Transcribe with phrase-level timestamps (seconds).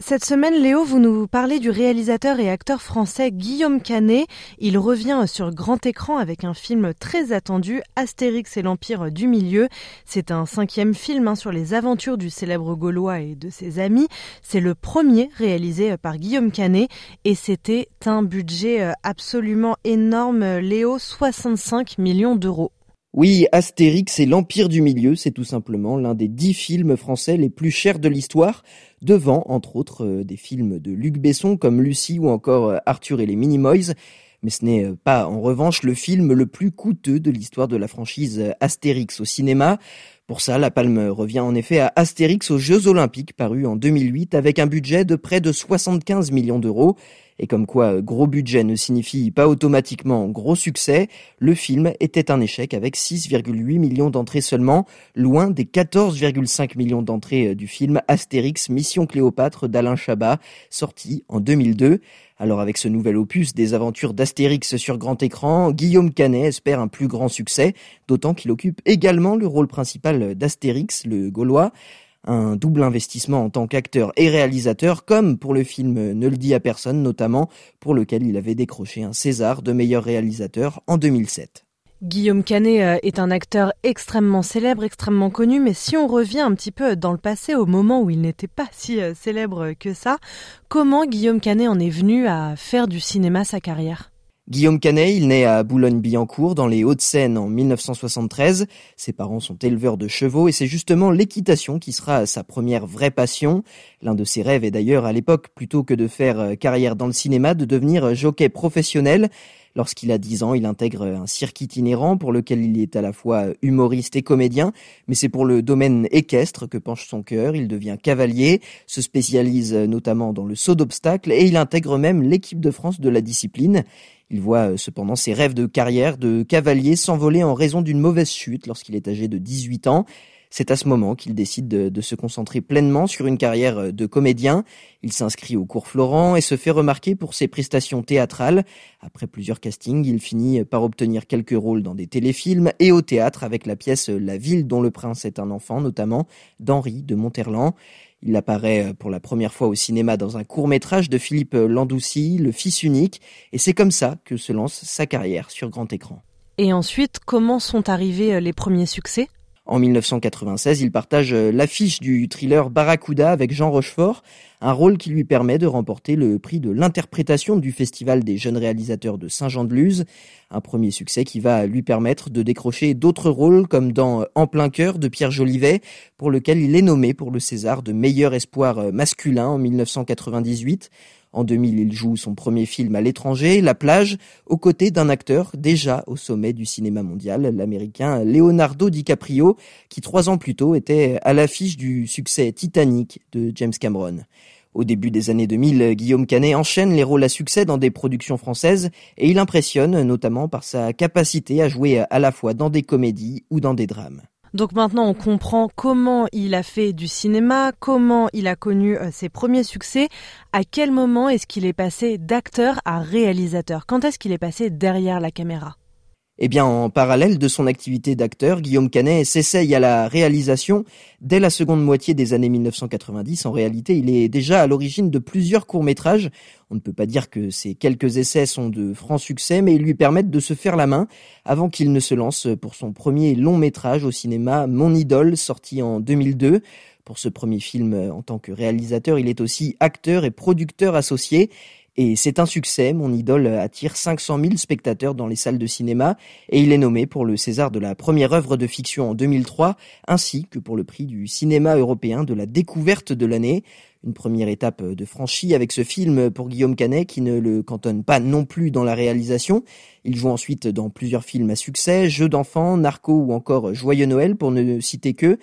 [0.00, 4.28] Cette semaine, Léo, vous nous parlez du réalisateur et acteur français Guillaume Canet.
[4.58, 9.68] Il revient sur grand écran avec un film très attendu, Astérix et l'Empire du Milieu.
[10.04, 14.06] C'est un cinquième film hein, sur les aventures du célèbre Gaulois et de ses amis.
[14.40, 16.88] C'est le premier réalisé par Guillaume Canet
[17.24, 22.70] et c'était un budget euh, absolument énorme, Léo, 65 millions d'euros.
[23.18, 27.50] Oui, Astérix et l'Empire du Milieu, c'est tout simplement l'un des dix films français les
[27.50, 28.62] plus chers de l'histoire,
[29.02, 33.20] devant, entre autres, euh, des films de Luc Besson comme Lucie ou encore euh, Arthur
[33.20, 33.94] et les Minimoys.
[34.44, 37.76] Mais ce n'est euh, pas, en revanche, le film le plus coûteux de l'histoire de
[37.76, 39.80] la franchise Astérix au cinéma.
[40.28, 44.36] Pour ça, la palme revient en effet à Astérix aux Jeux Olympiques, paru en 2008,
[44.36, 46.94] avec un budget de près de 75 millions d'euros.
[47.38, 51.08] Et comme quoi euh, gros budget ne signifie pas automatiquement gros succès,
[51.38, 57.48] le film était un échec avec 6,8 millions d'entrées seulement, loin des 14,5 millions d'entrées
[57.48, 60.38] euh, du film Astérix Mission Cléopâtre d'Alain Chabat,
[60.70, 62.00] sorti en 2002.
[62.40, 66.86] Alors avec ce nouvel opus des aventures d'Astérix sur grand écran, Guillaume Canet espère un
[66.86, 67.74] plus grand succès,
[68.06, 71.72] d'autant qu'il occupe également le rôle principal d'Astérix, le Gaulois
[72.28, 76.54] un double investissement en tant qu'acteur et réalisateur, comme pour le film Ne le dit
[76.54, 77.48] à personne, notamment
[77.80, 81.64] pour lequel il avait décroché un César de meilleur réalisateur en 2007.
[82.00, 86.54] Guillaume Canet euh, est un acteur extrêmement célèbre, extrêmement connu, mais si on revient un
[86.54, 89.94] petit peu dans le passé, au moment où il n'était pas si euh, célèbre que
[89.94, 90.18] ça,
[90.68, 94.12] comment Guillaume Canet en est venu à faire du cinéma sa carrière?
[94.48, 98.66] Guillaume Canet, il naît à Boulogne-Billancourt dans les Hauts-de-Seine en 1973.
[98.96, 103.10] Ses parents sont éleveurs de chevaux et c'est justement l'équitation qui sera sa première vraie
[103.10, 103.62] passion.
[104.00, 107.06] L'un de ses rêves est d'ailleurs à l'époque, plutôt que de faire euh, carrière dans
[107.06, 109.28] le cinéma, de devenir jockey professionnel.
[109.76, 113.12] Lorsqu'il a 10 ans, il intègre un cirque itinérant pour lequel il est à la
[113.12, 114.72] fois humoriste et comédien,
[115.06, 117.54] mais c'est pour le domaine équestre que penche son cœur.
[117.54, 122.60] Il devient cavalier, se spécialise notamment dans le saut d'obstacles et il intègre même l'équipe
[122.60, 123.84] de France de la discipline.
[124.30, 128.30] Il voit euh, cependant ses rêves de carrière de cavalier s'envoler en raison d'une mauvaise
[128.30, 130.04] chute lorsqu'il est âgé de 18 ans.
[130.50, 134.06] C'est à ce moment qu'il décide de, se concentrer pleinement sur une carrière euh, de
[134.06, 134.64] comédien.
[135.02, 138.64] Il s'inscrit au cours Florent et se fait remarquer pour ses prestations théâtrales.
[139.00, 143.44] Après plusieurs castings, il finit par obtenir quelques rôles dans des téléfilms et au théâtre
[143.44, 146.26] avec la pièce La ville dont le prince est un enfant, notamment
[146.60, 147.74] d'Henri de Monterland.
[148.22, 151.54] Il apparaît euh, pour la première fois au cinéma dans un court métrage de Philippe
[151.54, 153.20] Landoucy, Le Fils unique,
[153.52, 156.22] et c'est comme ça que se lance sa carrière sur grand écran.
[156.58, 159.28] Et ensuite, comment sont arrivés euh, les premiers succès?
[159.64, 164.22] En 1996, il partage euh, l'affiche du thriller Barracuda avec Jean Rochefort,
[164.60, 168.56] un rôle qui lui permet de remporter le prix de l'interprétation du Festival des jeunes
[168.56, 170.04] réalisateurs de Saint-Jean-de-Luz,
[170.50, 174.70] un premier succès qui va lui permettre de décrocher d'autres rôles comme dans En plein
[174.70, 175.80] cœur de Pierre Jolivet,
[176.16, 180.90] pour lequel il est nommé pour le César de meilleur espoir euh, masculin en 1998.
[181.32, 184.16] En 2000, il joue son premier film à l'étranger, La plage,
[184.46, 189.56] aux côtés d'un acteur déjà au sommet du cinéma mondial, l'américain Leonardo DiCaprio,
[189.90, 194.20] qui trois ans plus tôt était à l'affiche du succès Titanic de James Cameron.
[194.74, 198.36] Au début des années 2000, Guillaume Canet enchaîne les rôles à succès dans des productions
[198.36, 202.82] françaises et il impressionne notamment par sa capacité à jouer à la fois dans des
[202.82, 204.22] comédies ou dans des drames.
[204.54, 209.10] Donc maintenant, on comprend comment il a fait du cinéma, comment il a connu euh,
[209.12, 210.08] ses premiers succès,
[210.52, 214.70] à quel moment est-ce qu'il est passé d'acteur à réalisateur, quand est-ce qu'il est passé
[214.70, 215.76] derrière la caméra?
[216.40, 220.84] Eh bien, en parallèle de son activité d'acteur, Guillaume Canet s'essaye à la réalisation
[221.20, 223.44] dès la seconde moitié des années 1990.
[223.46, 226.30] En réalité, il est déjà à l'origine de plusieurs courts-métrages.
[226.70, 229.82] On ne peut pas dire que ces quelques essais sont de francs succès, mais ils
[229.82, 231.08] lui permettent de se faire la main
[231.44, 235.98] avant qu'il ne se lance pour son premier long-métrage au cinéma, Mon idole, sorti en
[235.98, 236.62] 2002.
[237.04, 241.50] Pour ce premier film en tant que réalisateur, il est aussi acteur et producteur associé.
[242.00, 246.16] Et c'est un succès, mon idole attire 500 000 spectateurs dans les salles de cinéma
[246.48, 249.74] et il est nommé pour le César de la première œuvre de fiction en 2003
[250.06, 253.64] ainsi que pour le prix du cinéma européen de la découverte de l'année.
[254.06, 258.04] Une première étape de franchie avec ce film pour Guillaume Canet qui ne le cantonne
[258.04, 259.64] pas non plus dans la réalisation.
[260.04, 264.36] Il joue ensuite dans plusieurs films à succès, Jeux d'enfants, Narco ou encore Joyeux Noël
[264.36, 265.36] pour ne citer que.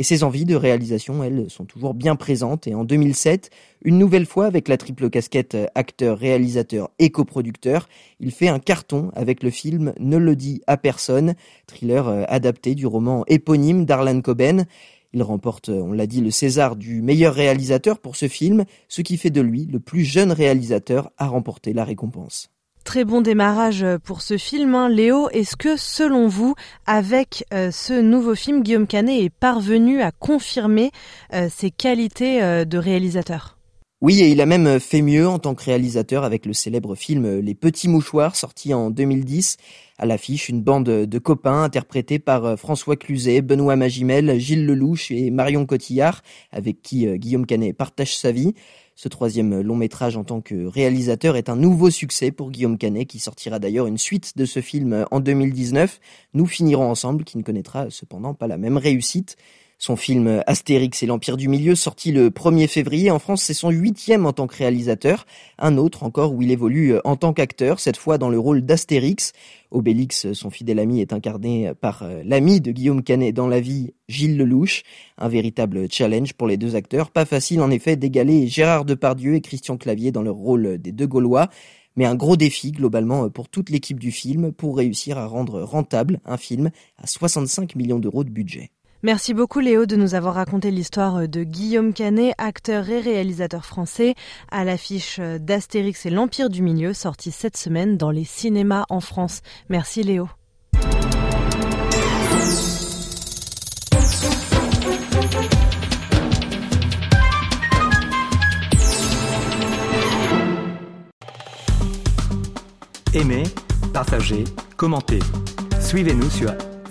[0.00, 2.66] Et ses envies de réalisation, elles, sont toujours bien présentes.
[2.66, 3.50] Et en 2007,
[3.84, 7.86] une nouvelle fois avec la triple casquette acteur, réalisateur et coproducteur,
[8.18, 11.34] il fait un carton avec le film Ne le dit à personne,
[11.66, 14.64] thriller euh, adapté du roman éponyme d'Arlan Coben.
[15.12, 19.18] Il remporte, on l'a dit, le César du meilleur réalisateur pour ce film, ce qui
[19.18, 22.50] fait de lui le plus jeune réalisateur à remporter la récompense.
[22.90, 24.74] Très bon démarrage pour ce film.
[24.74, 24.88] Hein.
[24.88, 26.56] Léo, est-ce que selon vous,
[26.86, 30.90] avec euh, ce nouveau film, Guillaume Canet est parvenu à confirmer
[31.32, 33.59] euh, ses qualités euh, de réalisateur?
[34.00, 37.40] Oui, et il a même fait mieux en tant que réalisateur avec le célèbre film
[37.40, 39.58] Les Petits Mouchoirs, sorti en 2010.
[39.98, 45.30] À l'affiche, une bande de copains interprétés par François Cluzet, Benoît Magimel, Gilles Lelouch et
[45.30, 48.54] Marion Cotillard, avec qui Guillaume Canet partage sa vie.
[48.96, 53.06] Ce troisième long métrage en tant que réalisateur est un nouveau succès pour Guillaume Canet
[53.06, 56.00] qui sortira d'ailleurs une suite de ce film en 2019.
[56.34, 59.36] Nous finirons ensemble qui ne connaîtra cependant pas la même réussite.
[59.82, 63.70] Son film Astérix et l'Empire du Milieu, sorti le 1er février en France, c'est son
[63.70, 65.24] huitième en tant que réalisateur.
[65.58, 69.32] Un autre encore où il évolue en tant qu'acteur, cette fois dans le rôle d'Astérix.
[69.70, 73.94] Obélix, son fidèle ami, est incarné par euh, l'ami de Guillaume Canet dans la vie,
[74.06, 74.82] Gilles Lelouch.
[75.16, 77.10] Un véritable challenge pour les deux acteurs.
[77.10, 81.06] Pas facile en effet d'égaler Gérard Depardieu et Christian Clavier dans leur rôle des deux
[81.06, 81.48] Gaulois
[81.96, 86.20] mais un gros défi globalement pour toute l'équipe du film pour réussir à rendre rentable
[86.24, 88.70] un film à 65 millions d'euros de budget.
[89.02, 94.14] Merci beaucoup Léo de nous avoir raconté l'histoire de Guillaume Canet, acteur et réalisateur français,
[94.50, 99.40] à l'affiche d'Astérix et l'Empire du Milieu, sorti cette semaine dans les cinémas en France.
[99.70, 100.28] Merci Léo.
[113.14, 113.44] Aimez,
[113.94, 114.44] partagez,
[114.76, 115.20] commentez.
[115.80, 116.52] Suivez-nous sur